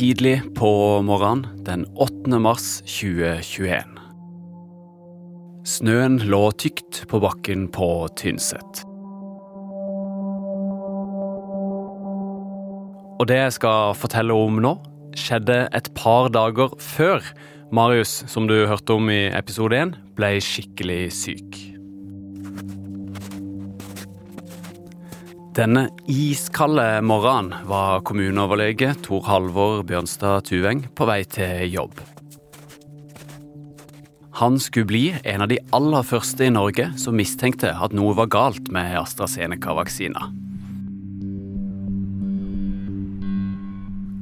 tidlig 0.00 0.38
på 0.56 0.68
morgenen 1.04 1.64
den 1.66 1.82
8. 2.00 2.38
mars 2.40 2.78
2021. 2.88 3.98
Snøen 5.68 6.14
lå 6.24 6.38
tykt 6.56 7.02
på 7.10 7.20
bakken 7.20 7.66
på 7.68 8.08
Tynset. 8.16 8.80
Og 13.20 13.28
det 13.28 13.42
jeg 13.42 13.56
skal 13.58 13.92
fortelle 14.00 14.32
om 14.32 14.62
nå, 14.64 14.72
skjedde 15.20 15.66
et 15.76 15.92
par 15.98 16.32
dager 16.32 16.72
før 16.80 17.20
Marius, 17.68 18.22
som 18.24 18.48
du 18.48 18.56
hørte 18.70 18.96
om 18.96 19.12
i 19.12 19.26
episode 19.36 19.76
1, 19.84 19.92
ble 20.16 20.32
skikkelig 20.40 21.02
syk. 21.12 21.60
Denne 25.50 25.88
iskalde 26.06 27.00
morgenen 27.02 27.66
var 27.66 28.04
kommuneoverlege 28.06 28.92
Tor 29.02 29.24
Halvor 29.26 29.80
Bjørnstad 29.82 30.44
Tuveng 30.46 30.84
på 30.94 31.08
vei 31.10 31.24
til 31.26 31.64
jobb. 31.72 31.96
Han 34.38 34.60
skulle 34.62 34.86
bli 34.86 35.02
en 35.26 35.42
av 35.42 35.50
de 35.50 35.58
aller 35.74 36.06
første 36.06 36.46
i 36.46 36.54
Norge 36.54 36.86
som 37.02 37.18
mistenkte 37.18 37.74
at 37.74 37.90
noe 37.98 38.14
var 38.14 38.30
galt 38.30 38.70
med 38.70 38.94
AstraZeneca-vaksina. 39.02 40.30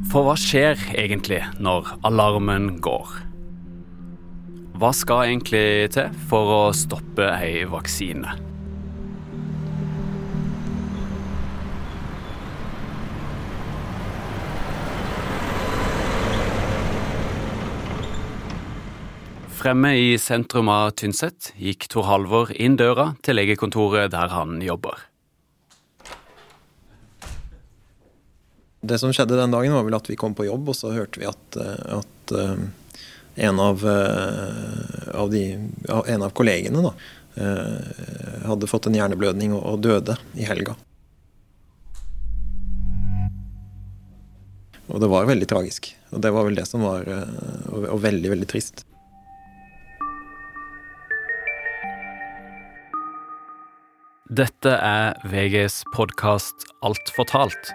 For 0.09 0.25
hva 0.25 0.41
skjer 0.41 0.81
egentlig 0.97 1.45
når 1.61 1.93
alarmen 2.09 2.79
går? 2.81 3.17
Hva 4.81 4.97
skal 4.97 5.29
egentlig 5.29 5.93
til 5.93 6.21
for 6.33 6.57
å 6.57 6.63
stoppe 6.73 7.35
ei 7.37 7.67
vaksine? 7.69 8.48
Fremme 19.59 19.97
i 19.97 20.19
sentrum 20.19 20.69
av 20.71 20.93
Tynset 20.95 21.49
gikk 21.59 21.89
Tor 21.91 22.05
Halvor 22.07 22.53
inn 22.55 22.77
døra 22.79 23.09
til 23.27 23.35
legekontoret 23.41 24.13
der 24.13 24.31
han 24.31 24.61
jobber. 24.63 25.01
Det 28.87 29.01
som 29.03 29.11
skjedde 29.11 29.35
den 29.35 29.51
dagen, 29.51 29.75
var 29.75 29.83
vel 29.83 29.97
at 29.99 30.07
vi 30.07 30.15
kom 30.21 30.37
på 30.39 30.47
jobb, 30.47 30.71
og 30.71 30.79
så 30.79 30.93
hørte 30.95 31.19
vi 31.19 31.27
at, 31.27 31.59
eh, 31.59 31.99
at 31.99 32.35
uh, 32.39 32.55
en, 33.35 33.59
av, 33.59 33.83
uh, 33.83 35.11
av 35.19 35.35
de, 35.35 35.43
en, 35.59 36.23
av, 36.23 36.31
kollegene 36.39 36.85
da, 36.85 36.95
hadde 38.47 38.71
fått 38.71 38.87
en 38.87 38.95
hjerneblødning 38.95 39.57
og, 39.59 39.83
døde 39.83 40.15
i 40.39 40.47
helga. 40.47 40.77
Og 44.87 45.03
det 45.03 45.11
var 45.11 45.27
veldig 45.27 45.51
tragisk. 45.51 45.91
Og 46.15 46.23
det 46.23 46.33
var 46.35 46.47
vel 46.47 46.59
det 46.59 46.67
som 46.71 46.87
var 46.87 47.07
og 47.11 47.99
veldig, 48.07 48.33
veldig 48.37 48.51
trist. 48.51 48.87
Dette 54.39 54.71
er 54.71 55.17
VGs 55.27 55.81
podkast 55.91 56.69
Alt 56.87 57.11
fortalt. 57.17 57.73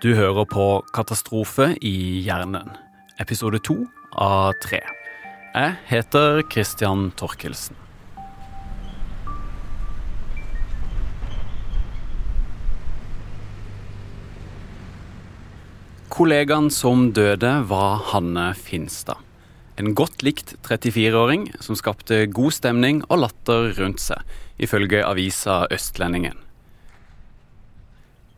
Du 0.00 0.14
hører 0.16 0.46
på 0.48 0.64
Katastrofe 0.96 1.74
i 1.84 2.22
hjernen, 2.24 2.70
episode 3.20 3.60
to 3.68 3.76
av 4.16 4.54
tre. 4.64 4.80
Jeg 5.52 5.76
heter 5.90 6.40
Christian 6.48 7.10
Torkelsen. 7.20 7.76
Kollegaen 16.08 16.72
som 16.72 17.10
døde, 17.12 17.58
var 17.68 18.00
Hanne 18.14 18.54
Finstad. 18.56 19.27
En 19.78 19.94
godt 19.94 20.24
likt 20.26 20.56
34-åring 20.66 21.52
som 21.62 21.78
skapte 21.78 22.24
god 22.34 22.56
stemning 22.56 23.04
og 23.06 23.22
latter 23.22 23.70
rundt 23.78 24.02
seg, 24.02 24.24
ifølge 24.58 25.04
avisa 25.06 25.68
Østlendingen. 25.70 26.34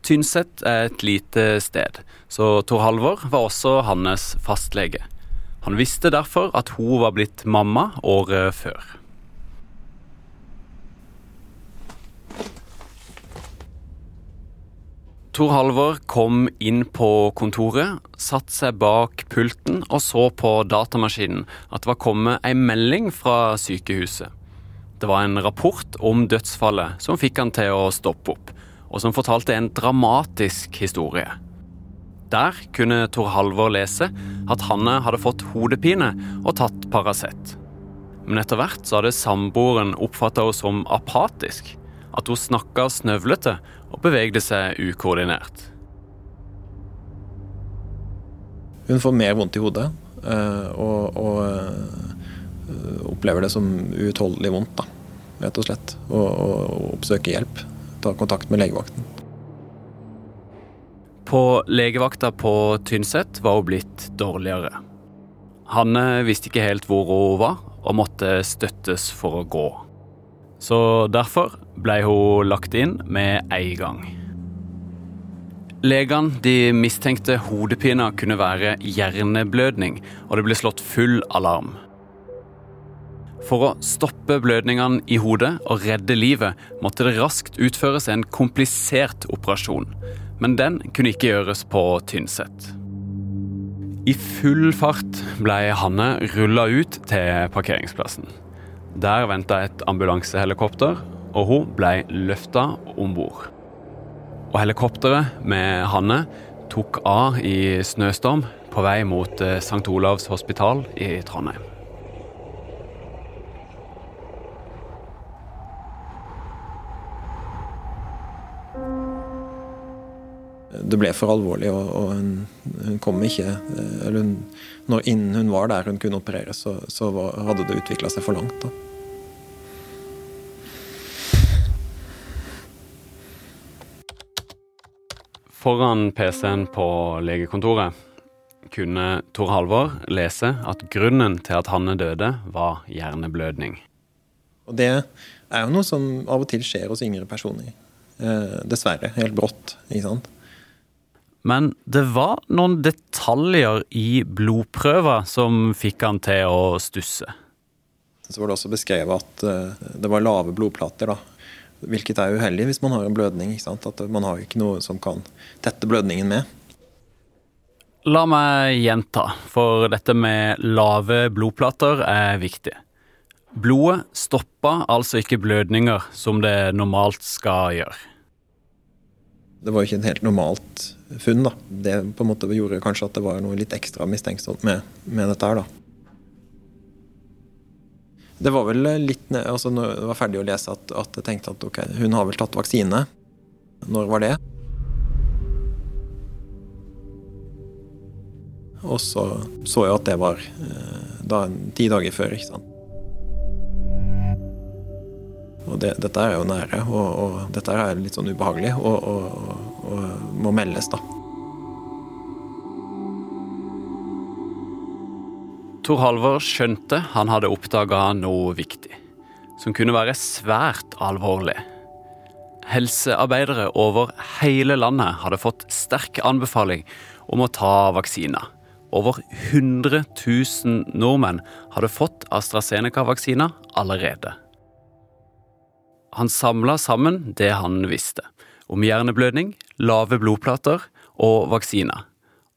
Tynset 0.05 0.61
er 0.65 0.89
et 0.89 1.01
lite 1.05 1.45
sted, 1.61 2.01
så 2.29 2.61
Tor 2.69 2.85
Halvor 2.85 3.25
var 3.33 3.47
også 3.49 3.79
hans 3.89 4.35
fastlege. 4.41 5.01
Han 5.65 5.77
visste 5.77 6.13
derfor 6.13 6.53
at 6.57 6.73
hun 6.77 7.01
var 7.01 7.17
blitt 7.17 7.45
mamma 7.45 7.91
året 8.05 8.53
før. 8.57 9.00
Tor 15.31 15.47
Halvor 15.47 15.95
kom 16.11 16.49
inn 16.59 16.81
på 16.91 17.31
kontoret, 17.39 18.01
satte 18.19 18.51
seg 18.51 18.75
bak 18.81 19.21
pulten 19.31 19.77
og 19.85 20.01
så 20.03 20.25
på 20.35 20.49
datamaskinen 20.67 21.45
at 21.71 21.85
det 21.85 21.87
var 21.93 21.97
kommet 22.03 22.43
ei 22.43 22.51
melding 22.51 23.07
fra 23.15 23.55
sykehuset. 23.55 24.27
Det 24.99 25.07
var 25.07 25.23
en 25.23 25.39
rapport 25.39 25.95
om 26.03 26.25
dødsfallet 26.27 26.99
som 26.99 27.15
fikk 27.15 27.39
han 27.39 27.53
til 27.55 27.71
å 27.71 27.87
stoppe 27.95 28.35
opp, 28.35 28.51
og 28.91 28.99
som 28.99 29.15
fortalte 29.15 29.55
en 29.55 29.71
dramatisk 29.71 30.81
historie. 30.83 31.29
Der 32.35 32.59
kunne 32.75 33.05
Tor 33.15 33.31
Halvor 33.31 33.71
lese 33.71 34.11
at 34.51 34.67
Hanne 34.67 34.99
hadde 35.07 35.23
fått 35.23 35.47
hodepine 35.53 36.11
og 36.41 36.57
tatt 36.59 36.89
Paracet. 36.91 37.55
Men 38.27 38.43
etter 38.43 38.59
hvert 38.59 38.83
så 38.83 38.99
hadde 38.99 39.15
samboeren 39.15 39.95
oppfatta 39.95 40.43
henne 40.43 40.59
som 40.59 40.83
apatisk 40.91 41.77
at 42.19 42.27
hun 42.27 42.35
snakka 42.35 42.89
snøvlete 42.91 43.61
og 43.91 43.99
bevegde 44.03 44.41
seg 44.43 44.79
ukoordinert. 44.79 45.67
Hun 48.87 48.99
får 48.99 49.15
mer 49.15 49.35
vondt 49.39 49.55
i 49.55 49.61
hodet 49.63 49.87
eh, 50.25 50.69
og, 50.75 51.17
og 51.19 51.37
eh, 51.45 53.05
opplever 53.11 53.45
det 53.45 53.51
som 53.53 53.67
uutholdelig 53.93 54.51
vondt, 54.51 54.73
da, 54.81 54.87
rett 55.45 55.59
og 55.61 55.67
slett. 55.67 55.95
Og, 56.09 56.27
og 56.27 56.87
oppsøker 56.97 57.37
hjelp. 57.37 57.63
Ta 58.01 58.15
kontakt 58.17 58.51
med 58.51 58.63
legevakten. 58.63 59.07
På 61.31 61.61
legevakta 61.67 62.33
på 62.35 62.53
Tynset 62.83 63.39
var 63.45 63.59
hun 63.59 63.69
blitt 63.69 64.09
dårligere. 64.19 64.81
Hanne 65.71 66.25
visste 66.27 66.49
ikke 66.49 66.65
helt 66.65 66.87
hvor 66.89 67.07
hun 67.07 67.39
var, 67.39 67.61
og 67.81 67.95
måtte 67.95 68.41
støttes 68.43 69.07
for 69.15 69.39
å 69.39 69.47
gå. 69.47 69.67
Så 70.61 71.09
derfor 71.09 71.55
ble 71.81 72.01
hun 72.05 72.49
lagt 72.49 72.75
inn 72.77 72.99
med 73.09 73.49
en 73.53 73.77
gang. 73.79 74.01
Legene 75.81 76.37
de 76.45 76.69
mistenkte 76.77 77.39
hodepina 77.47 78.11
kunne 78.13 78.37
være 78.37 78.75
hjerneblødning, 78.85 79.95
og 80.29 80.37
det 80.37 80.43
ble 80.45 80.57
slått 80.59 80.83
full 80.85 81.23
alarm. 81.33 81.73
For 83.49 83.65
å 83.65 83.71
stoppe 83.81 84.37
blødningene 84.43 85.01
i 85.09 85.17
hodet 85.21 85.55
og 85.65 85.81
redde 85.87 86.13
livet 86.13 86.59
måtte 86.85 87.07
det 87.07 87.15
raskt 87.17 87.57
utføres 87.57 88.05
en 88.13 88.21
komplisert 88.29 89.25
operasjon. 89.33 89.89
Men 90.37 90.59
den 90.61 90.77
kunne 90.93 91.15
ikke 91.15 91.33
gjøres 91.33 91.65
på 91.73 91.81
Tynset. 92.05 92.69
I 94.05 94.13
full 94.17 94.69
fart 94.73 95.25
ble 95.41 95.57
Hanne 95.77 96.13
rulla 96.35 96.69
ut 96.69 97.01
til 97.09 97.49
parkeringsplassen. 97.53 98.29
Der 98.99 99.27
venta 99.29 99.61
et 99.63 99.83
ambulansehelikopter, 99.87 100.99
og 101.31 101.47
hun 101.47 101.67
ble 101.77 102.01
løfta 102.11 102.73
om 102.99 103.15
bord. 103.15 103.47
Og 104.51 104.59
helikopteret 104.59 105.39
med 105.47 105.85
Hanne 105.87 106.25
tok 106.71 106.99
av 107.07 107.39
i 107.39 107.79
snøstorm 107.87 108.43
på 108.71 108.83
vei 108.83 109.01
mot 109.07 109.43
eh, 109.43 109.59
St. 109.63 109.83
Olavs 109.91 110.27
hospital 110.31 110.83
i 110.99 111.19
Trondheim. 111.27 111.63
Det 120.71 120.97
ble 120.99 121.11
for 121.15 121.31
alvorlig, 121.31 121.71
og, 121.71 121.91
og 121.95 122.13
hun, 122.15 122.31
hun, 122.85 122.99
kom 123.03 123.23
ikke 123.23 123.47
eh, 123.47 123.97
eller 124.07 124.23
hun, 124.23 124.37
når, 124.91 125.07
Innen 125.11 125.39
hun 125.39 125.51
var 125.55 125.71
der 125.71 125.87
hun 125.87 125.99
kunne 126.01 126.19
opereres, 126.19 126.63
så, 126.65 126.79
så 126.91 127.11
var, 127.15 127.39
hadde 127.47 127.67
det 127.67 127.83
utvikla 127.83 128.11
seg 128.11 128.27
for 128.27 128.35
langt. 128.35 128.59
da. 128.63 128.90
Foran 135.61 136.07
PC-en 136.17 136.63
på 136.73 136.85
legekontoret 137.21 137.93
kunne 138.73 139.21
Tor 139.37 139.51
Halvor 139.51 139.91
lese 140.09 140.55
at 140.65 140.87
grunnen 140.89 141.35
til 141.45 141.59
at 141.59 141.69
Hanne 141.69 141.93
døde, 141.99 142.31
var 142.49 142.81
hjerneblødning. 142.89 143.75
Og 144.65 144.75
Det 144.79 144.89
er 144.89 145.65
jo 145.67 145.69
noe 145.69 145.85
som 145.85 146.25
av 146.25 146.41
og 146.41 146.49
til 146.49 146.63
skjer 146.65 146.89
hos 146.89 147.03
yngre 147.05 147.27
personer. 147.29 147.75
Eh, 148.17 148.57
dessverre. 148.65 149.11
Helt 149.19 149.37
brått. 149.37 149.75
ikke 149.91 150.07
sant? 150.07 150.31
Men 151.45 151.75
det 151.85 152.07
var 152.15 152.41
noen 152.49 152.79
detaljer 152.81 153.83
i 153.93 154.23
blodprøver 154.25 155.29
som 155.29 155.75
fikk 155.77 156.07
han 156.07 156.21
til 156.25 156.49
å 156.49 156.79
stusse. 156.81 157.29
Så 158.25 158.41
var 158.41 158.49
det 158.49 158.57
også 158.57 158.71
beskrevet 158.71 159.13
at 159.13 159.45
uh, 159.45 159.89
det 159.99 160.09
var 160.09 160.23
lave 160.23 160.53
blodplater. 160.55 161.13
da. 161.13 161.17
Hvilket 161.81 162.19
er 162.21 162.37
uheldig 162.37 162.67
hvis 162.69 162.81
man 162.83 162.93
har 162.95 163.07
en 163.07 163.15
blødning. 163.17 163.53
At 163.57 164.03
man 164.09 164.27
har 164.27 164.41
ikke 164.43 164.61
noe 164.61 164.81
som 164.85 164.99
kan 165.01 165.23
tette 165.65 165.89
blødningen 165.89 166.29
med. 166.29 166.57
La 168.09 168.23
meg 168.25 168.79
gjenta, 168.81 169.27
for 169.45 169.85
dette 169.93 170.15
med 170.17 170.61
lave 170.65 171.27
blodplater 171.29 172.01
er 172.01 172.39
viktig. 172.41 172.73
Blodet 173.51 174.07
stoppa 174.17 174.87
altså 174.89 175.19
ikke 175.19 175.37
blødninger 175.43 176.07
som 176.15 176.39
det 176.41 176.71
normalt 176.73 177.21
skal 177.21 177.75
gjøre. 177.77 177.99
Det 179.61 179.73
var 179.73 179.83
jo 179.83 179.91
ikke 179.91 179.99
et 179.99 180.07
helt 180.09 180.23
normalt 180.25 180.87
funn. 181.21 181.43
da. 181.45 181.51
Det 181.69 181.93
på 182.17 182.25
en 182.25 182.31
måte 182.31 182.49
gjorde 182.49 182.81
kanskje 182.81 183.11
at 183.11 183.19
det 183.19 183.25
var 183.27 183.37
noe 183.43 183.59
litt 183.59 183.75
ekstra 183.77 184.07
mistenksomt 184.09 184.65
med, 184.65 184.81
med 185.05 185.29
dette 185.29 185.45
her. 185.51 185.61
da. 185.61 185.80
Det 188.41 188.49
var 188.49 188.65
vel 188.65 188.87
litt 189.05 189.27
altså 189.37 189.69
Når 189.69 189.91
jeg 189.91 190.07
var 190.09 190.17
ferdig 190.17 190.39
å 190.41 190.45
lese, 190.47 190.73
at, 190.73 190.93
at 190.97 191.19
jeg 191.19 191.27
tenkte 191.27 191.53
at 191.53 191.65
ok, 191.67 191.83
hun 191.99 192.17
har 192.17 192.25
vel 192.25 192.39
tatt 192.39 192.57
vaksine. 192.57 193.03
Når 193.91 194.09
var 194.09 194.23
det? 194.23 194.33
Og 198.81 198.97
så 199.01 199.27
så 199.69 199.85
jeg 199.85 199.93
at 199.99 200.09
det 200.09 200.17
var 200.17 200.41
eh, 200.41 201.15
da, 201.21 201.45
ti 201.77 201.85
dager 201.91 202.17
før. 202.17 202.33
ikke 202.33 202.49
sant? 202.49 202.67
Og 205.69 205.77
det, 205.79 205.93
dette 206.01 206.25
er 206.25 206.33
jo 206.33 206.43
nære, 206.49 206.81
og, 206.89 207.09
og, 207.23 207.35
dette 207.53 207.77
er 207.77 207.99
litt 208.01 208.17
sånn 208.17 208.33
ubehagelig 208.33 208.73
og, 208.81 209.05
og, 209.07 209.51
og 209.85 210.31
må 210.41 210.51
meldes, 210.55 210.89
da. 210.91 210.97
Tor 215.81 215.97
Halvor 215.97 216.37
skjønte 216.45 216.99
han 217.15 217.29
hadde 217.31 217.49
oppdaga 217.49 218.11
noe 218.13 218.51
viktig, 218.53 218.93
som 219.57 219.73
kunne 219.73 219.95
være 219.95 220.13
svært 220.17 220.93
alvorlig. 221.01 221.55
Helsearbeidere 222.69 223.71
over 223.73 224.11
hele 224.37 224.77
landet 224.77 225.17
hadde 225.23 225.39
fått 225.41 225.65
sterk 225.73 226.19
anbefaling 226.27 226.83
om 227.33 227.41
å 227.41 227.49
ta 227.49 227.89
vaksiner. 227.97 228.45
Over 228.93 229.23
100 229.49 230.03
000 230.21 230.93
nordmenn 230.93 231.41
hadde 231.73 231.89
fått 231.89 232.27
AstraZeneca-vaksiner 232.29 233.55
allerede. 233.79 234.35
Han 236.13 236.29
samla 236.29 236.75
sammen 236.77 237.31
det 237.39 237.53
han 237.55 237.87
visste 237.89 238.27
om 238.71 238.85
hjerneblødning, 238.85 239.55
lave 239.81 240.19
blodplater 240.21 240.85
og 241.17 241.49
vaksiner, 241.55 242.05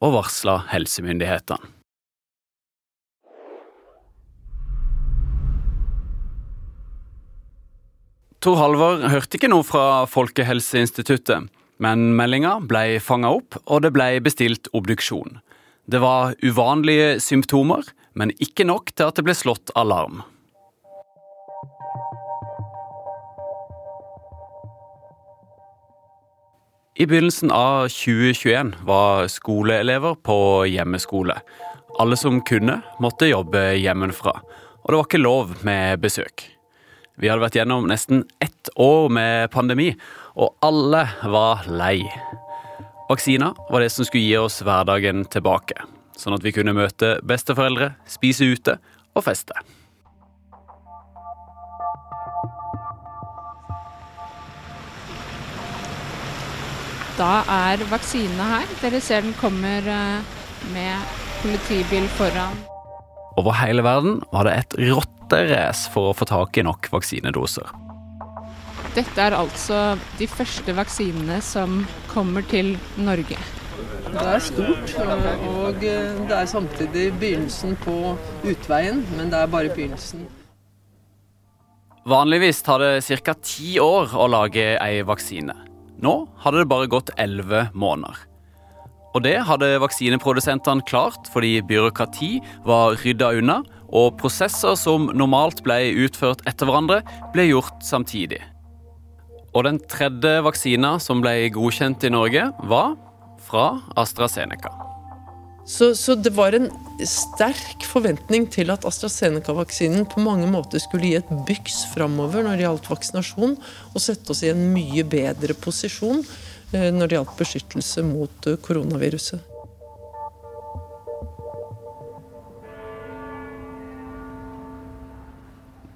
og 0.04 0.18
varsla 0.18 0.60
helsemyndighetene. 0.74 1.73
Tor 8.44 8.58
Halvor 8.60 9.06
hørte 9.08 9.38
ikke 9.38 9.48
noe 9.48 9.64
fra 9.64 10.04
Folkehelseinstituttet, 10.04 11.46
men 11.80 12.00
meldinga 12.12 12.58
ble 12.68 12.98
fanga 13.00 13.30
opp, 13.38 13.56
og 13.64 13.86
det 13.86 13.94
ble 13.96 14.18
bestilt 14.20 14.68
obduksjon. 14.76 15.38
Det 15.88 16.02
var 16.04 16.34
uvanlige 16.44 17.22
symptomer, 17.24 17.88
men 18.12 18.34
ikke 18.44 18.66
nok 18.68 18.92
til 18.92 19.08
at 19.08 19.16
det 19.16 19.24
ble 19.24 19.32
slått 19.38 19.72
alarm. 19.80 20.20
I 27.00 27.08
begynnelsen 27.08 27.48
av 27.48 27.88
2021 27.88 28.74
var 28.84 29.24
skoleelever 29.32 30.20
på 30.20 30.36
hjemmeskole. 30.68 31.40
Alle 31.96 32.20
som 32.20 32.44
kunne, 32.44 32.82
måtte 33.00 33.32
jobbe 33.32 33.70
hjemmefra, 33.80 34.36
og 34.84 34.92
det 34.92 35.00
var 35.00 35.08
ikke 35.08 35.24
lov 35.24 35.56
med 35.64 36.04
besøk. 36.04 36.50
Vi 37.14 37.28
hadde 37.30 37.44
vært 37.44 37.54
gjennom 37.60 37.86
nesten 37.86 38.24
ett 38.42 38.68
år 38.80 39.06
med 39.12 39.52
pandemi, 39.54 39.92
og 40.34 40.56
alle 40.66 41.04
var 41.30 41.62
lei. 41.70 42.00
Vaksina 43.06 43.52
var 43.70 43.84
det 43.84 43.92
som 43.94 44.06
skulle 44.08 44.26
gi 44.26 44.34
oss 44.40 44.58
hverdagen 44.66 45.22
tilbake, 45.30 45.78
sånn 46.18 46.34
at 46.34 46.42
vi 46.42 46.54
kunne 46.56 46.74
møte 46.74 47.18
besteforeldre, 47.22 47.92
spise 48.10 48.48
ute 48.50 48.78
og 49.14 49.26
feste. 49.28 49.54
Da 57.14 57.44
er 57.46 57.84
vaksinene 57.92 58.46
her. 58.56 58.70
Dere 58.80 58.98
ser 58.98 59.22
den 59.22 59.36
kommer 59.38 59.86
eh, 59.86 60.32
med 60.74 61.12
politibil 61.44 62.08
foran. 62.18 62.58
Over 63.38 63.54
hele 63.60 63.84
verden 63.86 64.18
var 64.34 64.48
det 64.48 64.56
et 64.58 64.74
rotterace 65.34 65.90
for 65.90 66.10
å 66.10 66.14
få 66.16 66.26
tak 66.28 66.58
i 66.58 66.64
nok 66.64 66.88
vaksinedoser. 66.92 67.66
Dette 68.94 69.18
er 69.18 69.34
altså 69.34 69.96
de 70.20 70.26
første 70.30 70.74
vaksinene 70.76 71.40
som 71.42 71.82
kommer 72.12 72.42
til 72.46 72.76
Norge. 72.96 73.38
Det 74.14 74.22
er 74.22 74.42
stort, 74.44 74.92
og 75.50 75.80
det 75.82 76.36
er 76.36 76.46
samtidig 76.46 77.08
begynnelsen 77.18 77.74
på 77.82 78.14
utveien, 78.46 79.02
men 79.16 79.32
det 79.32 79.40
er 79.40 79.50
bare 79.50 79.72
begynnelsen. 79.74 80.28
Vanligvis 82.06 82.62
tar 82.62 82.84
det 82.84 83.18
ca. 83.24 83.34
ti 83.42 83.78
år 83.80 84.14
å 84.14 84.28
lage 84.28 84.76
ei 84.78 85.02
vaksine. 85.02 85.56
Nå 85.98 86.28
hadde 86.44 86.62
det 86.62 86.70
bare 86.70 86.86
gått 86.86 87.10
elleve 87.18 87.70
måneder. 87.74 88.14
Og 89.14 89.22
det 89.22 89.38
hadde 89.46 89.78
vaksineprodusentene 89.78 90.84
klart 90.86 91.30
fordi 91.32 91.62
byråkrati 91.66 92.40
var 92.66 92.98
rydda 93.00 93.32
unna, 93.38 93.62
og 93.94 94.16
prosesser 94.18 94.74
som 94.78 95.08
normalt 95.14 95.62
ble 95.66 95.78
utført 96.04 96.42
etter 96.50 96.68
hverandre, 96.68 97.00
ble 97.34 97.48
gjort 97.52 97.84
samtidig. 97.86 98.40
Og 99.54 99.68
den 99.68 99.78
tredje 99.90 100.40
vaksina 100.42 100.96
som 101.02 101.22
ble 101.22 101.36
godkjent 101.54 102.06
i 102.06 102.10
Norge, 102.10 102.48
var 102.66 102.96
fra 103.44 103.68
AstraZeneca. 104.00 104.72
Så, 105.64 105.94
så, 105.96 106.12
det 106.14 106.34
var 106.36 106.52
en 106.52 106.66
sterk 107.08 107.86
forventning 107.88 108.44
til 108.52 108.68
at 108.74 108.84
AstraZeneca-vaksinen 108.84 110.04
på 110.12 110.20
mange 110.20 110.48
måter 110.50 110.82
skulle 110.82 111.08
gi 111.08 111.14
et 111.22 111.30
byks 111.48 111.86
framover 111.94 112.44
når 112.44 112.58
det 112.58 112.66
gjaldt 112.66 112.90
vaksinasjon, 112.90 113.56
og 113.94 114.04
sette 114.04 114.34
oss 114.34 114.42
i 114.44 114.52
en 114.52 114.66
mye 114.74 115.06
bedre 115.08 115.56
posisjon 115.56 116.20
eh, 116.74 116.90
når 116.92 117.06
det 117.06 117.16
gjaldt 117.16 117.40
beskyttelse 117.40 118.04
mot 118.10 118.50
eh, 118.50 118.60
koronaviruset. 118.60 119.53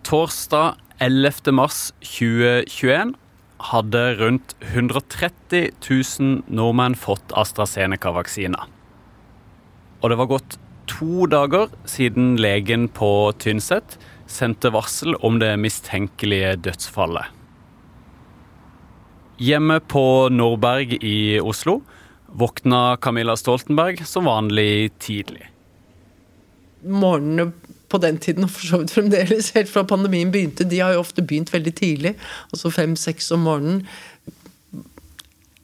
Torsdag 0.08 0.78
11. 1.04 1.52
mars 1.52 1.92
2021 2.00 3.10
hadde 3.60 4.00
rundt 4.16 4.54
130 4.60 5.66
000 5.84 6.30
nordmenn 6.48 6.94
fått 6.96 7.34
AstraZeneca-vaksiner. 7.36 8.70
Og 10.00 10.08
det 10.08 10.16
var 10.16 10.30
gått 10.30 10.56
to 10.88 11.28
dager 11.28 11.68
siden 11.84 12.38
legen 12.40 12.88
på 12.88 13.10
Tynset 13.36 13.98
sendte 14.24 14.72
varsel 14.72 15.12
om 15.20 15.42
det 15.42 15.52
mistenkelige 15.60 16.56
dødsfallet. 16.70 17.28
Hjemme 19.36 19.76
på 19.92 20.06
Nordberg 20.32 21.02
i 21.04 21.36
Oslo 21.36 21.82
våkna 22.32 22.96
Camilla 22.96 23.36
Stoltenberg 23.36 24.00
som 24.08 24.24
vanlig 24.24 24.88
tidlig. 25.04 25.50
Morgenene 26.80 27.52
på 27.88 28.00
den 28.02 28.18
tiden, 28.20 28.44
og 28.44 28.52
for 28.52 28.66
så 28.66 28.80
vidt 28.82 28.94
fremdeles, 28.94 29.52
helt 29.56 29.70
fra 29.72 29.84
pandemien 29.88 30.32
begynte, 30.32 30.66
de 30.68 30.80
har 30.82 30.94
jo 30.94 31.02
ofte 31.04 31.24
begynt 31.24 31.52
veldig 31.52 31.74
tidlig. 31.78 32.14
Altså 32.52 32.72
fem-seks 32.74 33.30
om 33.36 33.46
morgenen. 33.48 33.82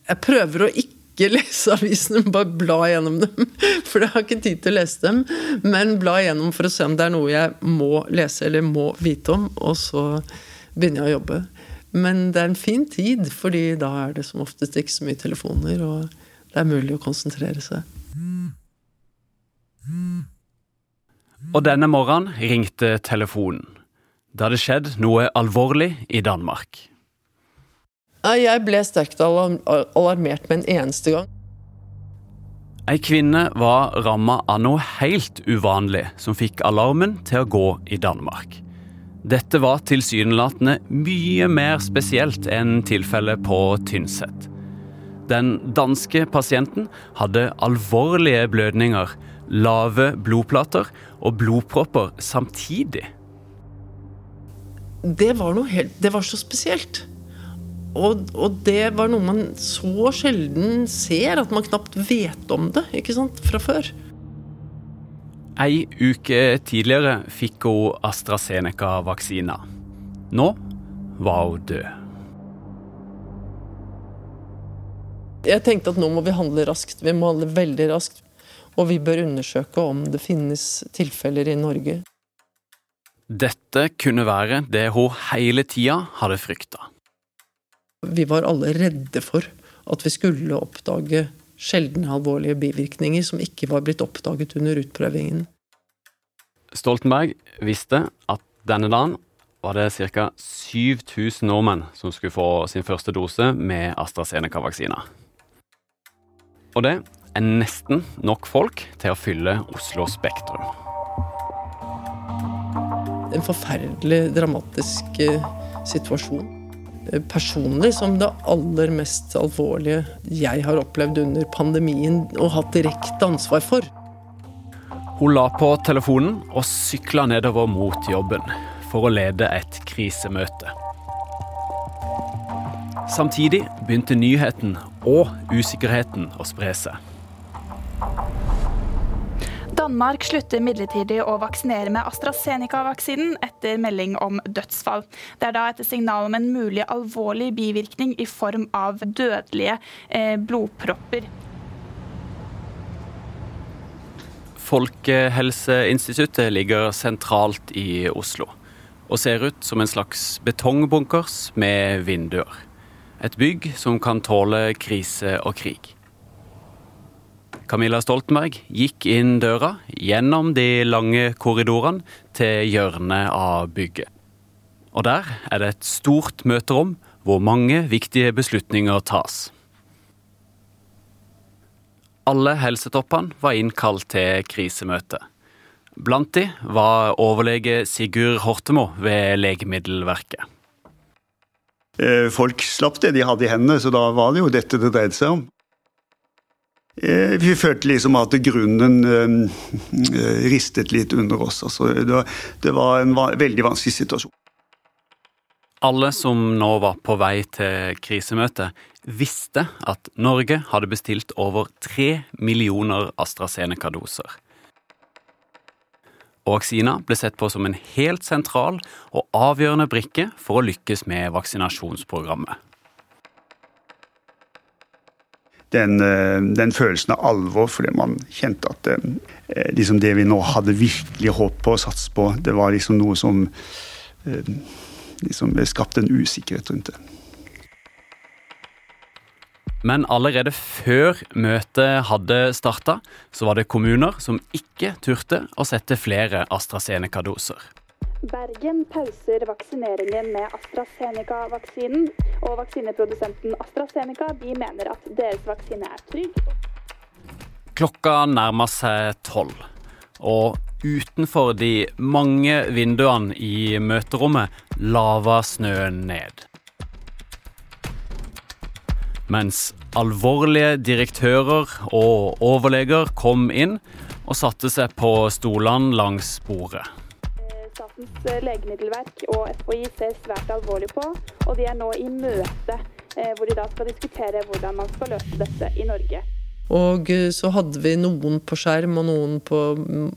Jeg 0.09 0.21
prøver 0.25 0.67
å 0.67 0.73
ikke 0.73 1.31
lese 1.37 1.77
avisene, 1.77 2.25
bare 2.35 2.51
bla 2.63 2.81
gjennom 2.91 3.21
dem. 3.23 3.53
For 3.87 4.03
jeg 4.03 4.15
har 4.15 4.25
ikke 4.25 4.41
tid 4.45 4.65
til 4.65 4.75
å 4.75 4.79
lese 4.81 5.05
dem. 5.05 5.23
Men 5.63 5.99
bla 6.03 6.19
gjennom 6.25 6.51
for 6.57 6.69
å 6.69 6.73
se 6.73 6.89
om 6.89 6.97
det 6.99 7.07
er 7.07 7.15
noe 7.15 7.31
jeg 7.31 7.55
må 7.69 8.03
lese 8.11 8.49
eller 8.49 8.67
må 8.67 8.91
vite 9.05 9.37
om. 9.37 9.47
Og 9.63 9.79
så 9.79 10.05
begynner 10.75 11.05
jeg 11.05 11.13
å 11.13 11.19
jobbe. 11.19 11.41
Men 11.95 12.33
det 12.35 12.43
er 12.43 12.51
en 12.51 12.59
fin 12.59 12.83
tid, 12.91 13.29
fordi 13.31 13.77
da 13.79 13.93
er 14.09 14.17
det 14.17 14.27
som 14.27 14.43
oftest 14.43 14.75
ikke 14.81 14.91
så 14.91 15.07
mye 15.07 15.21
telefoner, 15.21 15.83
og 15.87 16.09
det 16.51 16.59
er 16.59 16.67
mulig 16.67 16.97
å 16.97 17.03
konsentrere 17.03 17.63
seg. 17.63 17.87
Og 21.55 21.63
denne 21.63 21.87
morgenen 21.87 22.35
ringte 22.41 22.97
telefonen. 23.07 23.63
Det 24.35 24.49
hadde 24.49 24.59
skjedd 24.59 24.89
noe 24.99 25.29
alvorlig 25.39 25.93
i 26.11 26.23
Danmark. 26.27 26.81
Jeg 28.25 28.63
ble 28.65 28.81
sterkt 28.83 29.21
alarmert 29.23 30.49
med 30.49 30.63
en 30.63 30.69
eneste 30.81 31.13
gang. 31.15 31.31
Ei 32.91 32.99
kvinne 33.01 33.47
var 33.57 33.95
ramma 34.05 34.41
av 34.51 34.59
noe 34.65 34.83
helt 34.99 35.39
uvanlig 35.47 36.03
som 36.21 36.37
fikk 36.37 36.61
alarmen 36.69 37.15
til 37.29 37.45
å 37.45 37.49
gå 37.55 37.69
i 37.95 38.01
Danmark. 38.03 38.59
Dette 39.25 39.61
var 39.63 39.85
tilsynelatende 39.89 40.81
mye 40.91 41.47
mer 41.49 41.79
spesielt 41.81 42.49
enn 42.51 42.83
tilfellet 42.85 43.41
på 43.47 43.61
Tynset. 43.89 44.51
Den 45.31 45.55
danske 45.77 46.27
pasienten 46.29 46.91
hadde 47.17 47.47
alvorlige 47.65 48.51
blødninger, 48.53 49.15
lave 49.49 50.13
blodplater 50.25 50.89
og 51.21 51.39
blodpropper 51.41 52.13
samtidig. 52.23 53.05
Det 55.05 55.35
var, 55.37 55.59
helt, 55.69 55.93
det 56.01 56.13
var 56.15 56.25
så 56.25 56.39
spesielt. 56.41 57.05
Og, 57.95 58.25
og, 58.35 58.57
det 58.67 58.95
var 58.99 59.11
noe 59.13 59.23
man 59.23 59.43
så 59.61 60.11
sjelden 60.15 60.89
ser, 60.91 61.39
at 61.39 61.53
man 61.55 61.67
knapt 61.67 61.95
vet 62.09 62.51
om 62.51 62.73
det 62.75 62.89
ikke 62.97 63.15
sant, 63.15 63.39
fra 63.45 63.61
før. 63.63 63.93
Ei 65.63 65.85
uke 66.01 66.59
tidligere 66.67 67.21
fikk 67.31 67.69
hun 67.69 68.01
AstraZeneca-vaksina. 68.03 69.61
Nå 70.35 70.49
var 71.23 71.53
hun 71.53 71.69
død. 71.69 72.01
Jeg 75.45 75.61
tenkte 75.63 75.93
at 75.93 76.01
nå 76.01 76.09
må 76.11 76.25
vi 76.25 76.35
handle 76.35 76.65
raskt. 76.67 77.05
Vi 77.05 77.13
må 77.15 77.31
handle 77.31 77.53
veldig 77.55 77.91
raskt. 77.93 78.24
Og 78.81 78.89
vi 78.91 78.99
bør 78.99 79.25
undersøke 79.27 79.83
om 79.83 80.03
det 80.11 80.21
finnes 80.23 80.85
tilfeller 80.97 81.49
i 81.53 81.59
Norge. 81.59 82.01
Dette 83.25 83.87
kunne 84.01 84.27
være 84.27 84.65
det 84.69 84.89
hun 84.95 85.15
hele 85.31 85.65
tida 85.65 86.01
hadde 86.21 86.41
frykta. 86.43 86.91
Vi 88.05 88.27
var 88.29 88.45
alle 88.45 88.75
redde 88.77 89.23
for 89.25 89.47
at 89.91 90.05
vi 90.05 90.13
skulle 90.13 90.59
oppdage 90.59 91.29
sjeldne 91.57 92.11
alvorlige 92.13 92.59
bivirkninger 92.61 93.25
som 93.25 93.41
ikke 93.41 93.71
var 93.71 93.85
blitt 93.87 94.03
oppdaget 94.05 94.57
under 94.59 94.81
utprøvingen. 94.83 95.47
Stoltenberg 96.75 97.37
visste 97.63 98.09
at 98.29 98.43
denne 98.67 98.91
dagen 98.91 99.17
var 99.65 99.79
det 99.79 99.93
ca. 99.95 100.29
7000 100.37 101.49
nordmenn 101.49 101.87
som 101.97 102.13
skulle 102.13 102.35
få 102.35 102.67
sin 102.69 102.85
første 102.85 103.15
dose 103.15 103.53
med 103.55 103.95
AstraZeneca-vaksina. 103.97 104.99
Og 106.75 106.83
det 106.83 106.99
er 107.35 107.45
nesten 107.45 108.05
nok 108.23 108.47
folk 108.49 108.85
til 109.03 109.13
å 109.13 109.19
fylle 109.19 109.59
Oslo 109.75 110.07
Spektrum. 110.11 110.63
En 113.35 113.43
forferdelig 113.43 114.29
dramatisk 114.37 115.19
eh, 115.23 115.43
situasjon. 115.91 116.45
Eh, 117.11 117.23
personlig 117.31 117.95
som 117.97 118.19
det 118.21 118.31
aller 118.51 118.93
mest 118.95 119.35
alvorlige 119.39 120.05
jeg 120.31 120.63
har 120.67 120.79
opplevd 120.81 121.21
under 121.25 121.49
pandemien 121.57 122.23
og 122.39 122.53
hatt 122.55 122.73
direkte 122.77 123.27
ansvar 123.27 123.65
for. 123.65 123.91
Hun 125.19 125.35
la 125.35 125.49
på 125.59 125.75
telefonen 125.87 126.41
og 126.53 126.67
sykla 126.67 127.27
nedover 127.31 127.69
mot 127.71 128.11
jobben 128.11 128.43
for 128.91 129.07
å 129.07 129.15
lede 129.15 129.51
et 129.51 129.81
krisemøte. 129.91 130.71
Samtidig 133.15 133.61
begynte 133.85 134.17
nyheten 134.17 134.79
og 135.07 135.29
usikkerheten 135.53 136.31
å 136.41 136.47
spre 136.49 136.73
seg. 136.75 137.14
Danmark 139.85 140.25
slutter 140.25 140.63
midlertidig 140.65 141.19
å 141.21 141.35
vaksinere 141.43 141.91
med 141.93 142.07
AstraZeneca-vaksinen 142.09 143.35
etter 143.45 143.77
melding 143.77 144.15
om 144.17 144.39
dødsfall. 144.49 145.03
Det 145.37 145.51
er 145.51 145.53
da 145.53 145.67
etter 145.69 145.85
signal 145.85 146.31
om 146.31 146.37
en 146.39 146.47
mulig 146.55 146.87
alvorlig 146.89 147.51
bivirkning 147.59 148.15
i 148.17 148.25
form 148.25 148.65
av 148.73 149.03
dødelige 149.05 149.75
eh, 150.09 150.39
blodpropper. 150.41 151.27
Folkehelseinstituttet 154.65 156.49
ligger 156.55 156.89
sentralt 156.97 157.75
i 157.77 158.07
Oslo 158.09 158.49
og 159.11 159.21
ser 159.21 159.45
ut 159.45 159.61
som 159.61 159.85
en 159.85 159.91
slags 159.91 160.39
betongbunkers 160.49 161.51
med 161.61 162.07
vinduer. 162.09 162.57
Et 163.21 163.37
bygg 163.37 163.75
som 163.77 164.01
kan 164.01 164.25
tåle 164.25 164.71
krise 164.81 165.37
og 165.45 165.61
krig. 165.61 165.93
Camilla 167.71 168.01
Stoltenberg 168.05 168.59
gikk 168.69 169.07
inn 169.09 169.39
døra 169.43 169.79
gjennom 169.97 170.53
de 170.57 170.85
lange 170.87 171.33
korridorene 171.41 172.05
til 172.37 172.69
hjørnet 172.69 173.31
av 173.33 173.73
bygget. 173.75 174.11
Og 174.95 175.07
der 175.09 175.27
er 175.51 175.63
det 175.63 175.71
et 175.73 175.87
stort 175.89 176.45
møterom 176.47 176.95
hvor 177.25 177.41
mange 177.43 177.83
viktige 177.91 178.35
beslutninger 178.37 179.01
tas. 179.09 179.49
Alle 182.29 182.55
helsetoppene 182.61 183.37
var 183.43 183.57
innkalt 183.59 184.09
til 184.13 184.45
krisemøte. 184.49 185.21
Blant 185.95 186.33
de 186.35 186.49
var 186.63 187.15
overlege 187.23 187.85
Sigurd 187.87 188.43
Hortemo 188.45 188.89
ved 188.99 189.39
Legemiddelverket. 189.39 190.51
Eh, 191.95 192.27
folk 192.35 192.65
slapp 192.67 192.99
det 193.05 193.13
de 193.15 193.23
hadde 193.23 193.47
i 193.47 193.51
hendene, 193.51 193.79
så 193.79 193.93
da 193.95 194.09
var 194.17 194.33
det 194.35 194.43
jo 194.43 194.51
dette 194.51 194.81
det 194.83 194.91
dreide 194.95 195.15
seg 195.15 195.37
om. 195.37 195.45
Eh, 197.03 197.35
vi 197.43 197.57
følte 197.59 197.91
liksom 197.91 198.17
at 198.21 198.37
grunnen 198.45 199.01
eh, 199.05 200.47
ristet 200.51 200.95
litt 200.95 201.13
under 201.13 201.43
oss. 201.49 201.63
Altså, 201.67 201.91
det 201.95 202.75
var 202.77 203.03
en 203.03 203.15
veldig 203.15 203.67
vanskelig 203.67 203.97
situasjon. 203.99 204.35
Alle 205.85 206.09
som 206.17 206.39
nå 206.57 206.71
var 206.81 206.97
på 207.05 207.19
vei 207.21 207.43
til 207.53 207.99
krisemøtet, 208.01 208.73
visste 209.05 209.67
at 209.85 210.09
Norge 210.17 210.63
hadde 210.71 210.89
bestilt 210.89 211.35
over 211.37 211.69
tre 211.85 212.23
millioner 212.41 213.11
AstraZeneca-doser 213.21 214.39
og 216.45 216.59
vaksina 216.59 216.99
ble 217.07 217.17
sett 217.17 217.39
på 217.41 217.49
som 217.53 217.65
en 217.67 217.77
helt 217.95 218.25
sentral 218.27 218.79
og 219.17 219.25
avgjørende 219.37 219.89
brikke 219.91 220.29
for 220.41 220.61
å 220.61 220.67
lykkes 220.69 221.07
med 221.11 221.33
vaksinasjonsprogrammet. 221.37 222.61
Den, 225.75 225.99
eh, 226.01 226.39
den, 226.55 226.73
følelsen 226.73 227.17
av 227.17 227.25
alvor, 227.27 227.67
fordi 227.67 227.91
man 227.99 228.15
kjente 228.31 228.71
at 228.71 228.87
det, 228.87 228.99
eh, 229.49 229.73
liksom 229.75 229.99
det 230.03 230.13
vi 230.15 230.27
nå 230.29 230.39
hadde 230.55 230.77
virkelig 230.79 231.35
håp 231.35 231.59
på 231.65 231.75
og 231.75 231.83
satset 231.83 232.15
på, 232.15 232.29
det 232.39 232.55
var 232.55 232.75
liksom 232.75 233.01
noe 233.01 233.19
som 233.19 233.49
eh, 234.27 234.55
liksom 235.25 235.57
skapte 235.67 236.05
en 236.05 236.13
usikkerhet 236.15 236.71
rundt 236.71 236.93
det. 236.93 237.01
Men 239.85 240.07
allerede 240.09 240.55
før 240.57 241.19
møtet 241.37 242.07
hadde 242.09 242.39
starta, 242.57 243.01
så 243.35 243.51
var 243.51 243.59
det 243.59 243.69
kommuner 243.69 244.17
som 244.23 244.39
ikke 244.57 244.95
turte 245.05 245.43
å 245.61 245.67
sette 245.69 245.99
flere 246.01 246.47
AstraZeneca-doser. 246.55 247.61
Bergen 248.31 248.85
pauser 248.89 249.45
vaksineringen 249.47 250.31
med 250.33 250.55
AstraZeneca-vaksinen. 250.57 252.07
Og 252.43 252.57
vaksineprodusenten 252.59 253.57
AstraZeneca 253.61 254.31
de 254.41 254.55
mener 254.57 254.91
at 254.95 255.11
deres 255.19 255.45
vaksine 255.47 255.89
er 255.91 256.05
trygg. 256.09 256.39
Klokka 257.77 258.25
nærmer 258.31 258.71
seg 258.71 259.19
tolv. 259.27 259.55
Og 260.21 260.57
utenfor 260.85 261.53
de 261.59 261.87
mange 261.99 262.57
vinduene 262.73 263.37
i 263.37 263.77
møterommet 263.83 264.53
laver 264.81 265.45
snøen 265.45 266.05
ned 266.09 266.49
mens 269.33 269.71
alvorlige 269.97 270.77
direktører 270.85 271.71
og 271.97 272.43
overleger 272.45 273.09
kom 273.19 273.49
inn 273.51 273.79
og 274.25 274.37
satte 274.39 274.71
seg 274.73 274.93
på 274.99 275.15
stolene 275.33 275.97
langs 275.97 276.37
bordet. 276.45 276.85
Statens 277.75 278.45
legemiddelverk 278.47 279.25
og 279.35 279.49
FHI 279.65 279.81
ser 279.99 280.15
svært 280.23 280.51
alvorlig 280.55 280.87
på, 280.95 281.09
og 281.49 281.57
de 281.59 281.67
er 281.67 281.75
nå 281.75 281.89
i 281.99 282.07
møte 282.07 282.77
eh, 283.19 283.33
hvor 283.35 283.49
de 283.51 283.57
da 283.59 283.67
skal 283.73 283.89
diskutere 283.91 284.45
hvordan 284.47 284.79
man 284.79 284.93
skal 284.95 285.11
løse 285.17 285.41
dette 285.41 285.71
i 285.75 285.87
Norge. 285.89 286.21
Og 286.75 287.11
eh, 287.11 287.33
så 287.35 287.51
hadde 287.57 287.83
vi 287.83 287.97
noen 287.99 288.39
på 288.47 288.59
skjerm 288.61 289.01
og 289.03 289.09
noen 289.09 289.35
på 289.43 289.59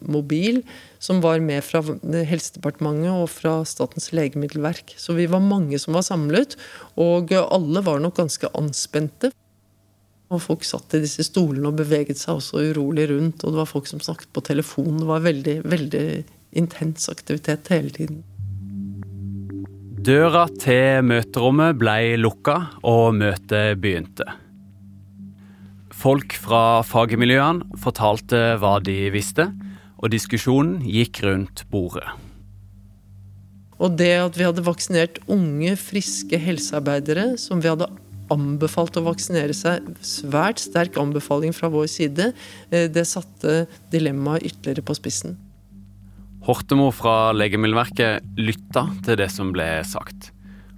mobil 0.05 0.61
som 1.01 1.23
var 1.23 1.41
med 1.41 1.65
fra 1.65 1.81
Helsedepartementet 1.81 3.09
og 3.15 3.25
fra 3.33 3.57
Statens 3.65 4.11
legemiddelverk. 4.13 4.93
Så 5.01 5.17
vi 5.17 5.25
var 5.25 5.41
mange 5.41 5.81
som 5.81 5.97
var 5.97 6.05
samlet, 6.05 6.59
og 6.93 7.33
alle 7.41 7.83
var 7.83 8.05
nok 8.05 8.21
ganske 8.21 8.53
anspente. 8.53 9.33
Og 10.27 10.43
folk 10.43 10.65
satt 10.67 10.93
i 10.93 11.01
disse 11.01 11.23
stolene 11.23 11.71
og 11.71 11.77
beveget 11.79 12.19
seg 12.19 12.37
også 12.37 12.61
urolig 12.69 13.07
rundt. 13.09 13.41
Og 13.41 13.53
det 13.53 13.61
var 13.61 13.69
folk 13.69 13.87
som 13.87 14.01
snakket 14.03 14.29
på 14.35 14.43
telefon. 14.43 14.97
Det 14.99 15.07
var 15.07 15.23
veldig, 15.23 15.61
veldig 15.63 16.07
intens 16.51 17.09
aktivitet 17.11 17.69
hele 17.73 17.93
tiden. 17.93 18.23
Døra 20.07 20.45
til 20.61 21.03
møterommet 21.03 21.79
ble 21.81 22.15
lukka, 22.21 22.59
og 22.87 23.17
møtet 23.17 23.79
begynte. 23.81 24.27
Folk 25.97 26.35
fra 26.37 26.83
fagmiljøene 26.85 27.79
fortalte 27.81 28.53
hva 28.61 28.77
de 28.79 29.09
visste, 29.11 29.49
og 29.97 30.13
diskusjonen 30.13 30.79
gikk 30.85 31.23
rundt 31.25 31.65
bordet. 31.73 32.05
Og 33.81 33.97
det 33.97 34.13
at 34.21 34.37
vi 34.37 34.45
hadde 34.45 34.65
vaksinert 34.65 35.19
unge, 35.29 35.75
friske 35.77 36.37
helsearbeidere 36.41 37.31
som 37.41 37.61
vi 37.61 37.69
hadde 37.69 37.89
anbefalt 38.33 38.97
å 38.99 39.05
vaksinere 39.05 39.55
seg, 39.55 39.85
svært 40.03 40.61
sterk 40.61 40.97
anbefaling 40.99 41.53
fra 41.55 41.69
vår 41.71 41.87
side, 41.91 42.31
eh, 42.71 42.87
det 42.91 43.05
satte 43.07 43.65
dilemmaet 43.93 44.45
ytterligere 44.49 44.85
på 44.85 44.97
spissen. 44.97 45.37
Hortemo 46.47 46.87
fra 46.95 47.33
Legemiddelverket 47.35 48.23
lytta 48.39 48.85
til 49.03 49.17
det 49.19 49.27
som 49.33 49.49
ble 49.51 49.67
sagt, 49.83 50.31